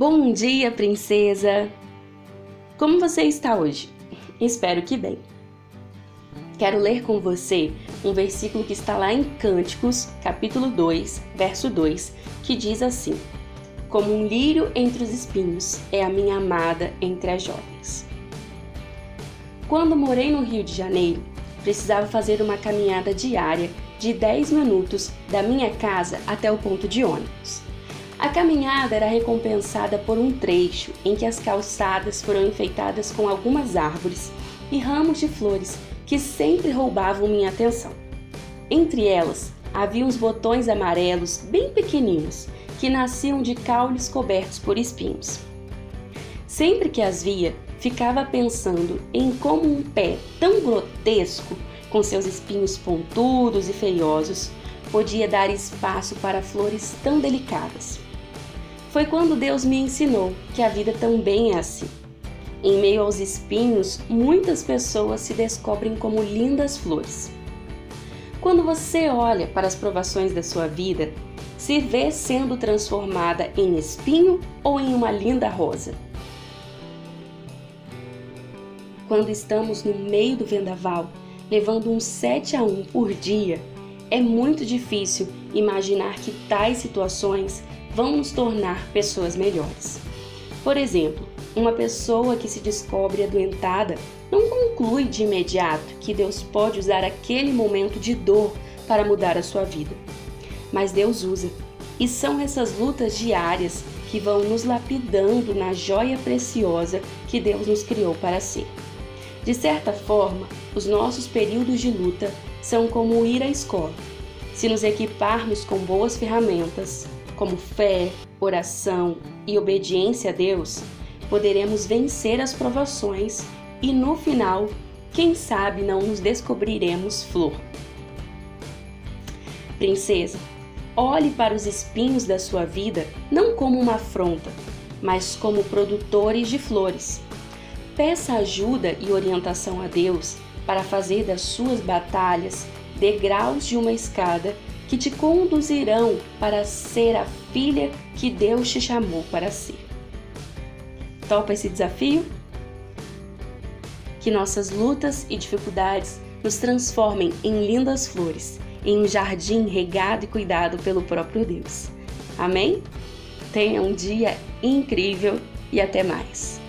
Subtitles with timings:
[0.00, 1.68] Bom dia, princesa!
[2.78, 3.90] Como você está hoje?
[4.40, 5.18] Espero que bem.
[6.58, 7.70] Quero ler com você
[8.02, 13.14] um versículo que está lá em Cânticos, capítulo 2, verso 2, que diz assim:
[13.90, 18.06] Como um lírio entre os espinhos é a minha amada entre as jovens.
[19.68, 21.22] Quando morei no Rio de Janeiro,
[21.62, 27.04] precisava fazer uma caminhada diária de 10 minutos da minha casa até o ponto de
[27.04, 27.68] ônibus.
[28.20, 33.76] A caminhada era recompensada por um trecho em que as calçadas foram enfeitadas com algumas
[33.76, 34.30] árvores
[34.70, 37.92] e ramos de flores que sempre roubavam minha atenção.
[38.70, 42.46] Entre elas, havia uns botões amarelos bem pequeninos
[42.78, 45.40] que nasciam de caules cobertos por espinhos.
[46.46, 51.56] Sempre que as via, ficava pensando em como um pé tão grotesco,
[51.88, 54.50] com seus espinhos pontudos e feiosos,
[54.92, 58.09] podia dar espaço para flores tão delicadas.
[58.90, 61.86] Foi quando Deus me ensinou que a vida também é assim.
[62.62, 67.30] Em meio aos espinhos, muitas pessoas se descobrem como lindas flores.
[68.40, 71.12] Quando você olha para as provações da sua vida,
[71.56, 75.94] se vê sendo transformada em espinho ou em uma linda rosa?
[79.06, 81.10] Quando estamos no meio do vendaval,
[81.48, 83.60] levando um 7 a 1 por dia,
[84.10, 87.62] é muito difícil imaginar que tais situações
[87.94, 90.00] vão nos tornar pessoas melhores.
[90.64, 93.96] Por exemplo, uma pessoa que se descobre adoentada
[94.30, 98.52] não conclui de imediato que Deus pode usar aquele momento de dor
[98.86, 99.94] para mudar a sua vida.
[100.72, 101.50] Mas Deus usa,
[101.98, 107.82] e são essas lutas diárias que vão nos lapidando na joia preciosa que Deus nos
[107.82, 108.66] criou para ser.
[109.44, 113.92] De certa forma, os nossos períodos de luta são como ir à escola.
[114.54, 120.82] Se nos equiparmos com boas ferramentas, como fé, oração e obediência a Deus,
[121.28, 123.44] poderemos vencer as provações
[123.80, 124.68] e no final,
[125.12, 127.52] quem sabe não nos descobriremos flor.
[129.78, 130.38] Princesa,
[130.94, 134.50] olhe para os espinhos da sua vida não como uma afronta,
[135.00, 137.22] mas como produtores de flores.
[137.96, 140.36] Peça ajuda e orientação a Deus
[140.70, 142.64] para fazer das suas batalhas
[142.94, 144.54] degraus de uma escada
[144.86, 149.84] que te conduzirão para ser a filha que Deus te chamou para ser.
[151.28, 152.24] Topa esse desafio?
[154.20, 160.28] Que nossas lutas e dificuldades nos transformem em lindas flores, em um jardim regado e
[160.28, 161.88] cuidado pelo próprio Deus.
[162.38, 162.80] Amém?
[163.52, 165.40] Tenha um dia incrível
[165.72, 166.60] e até mais.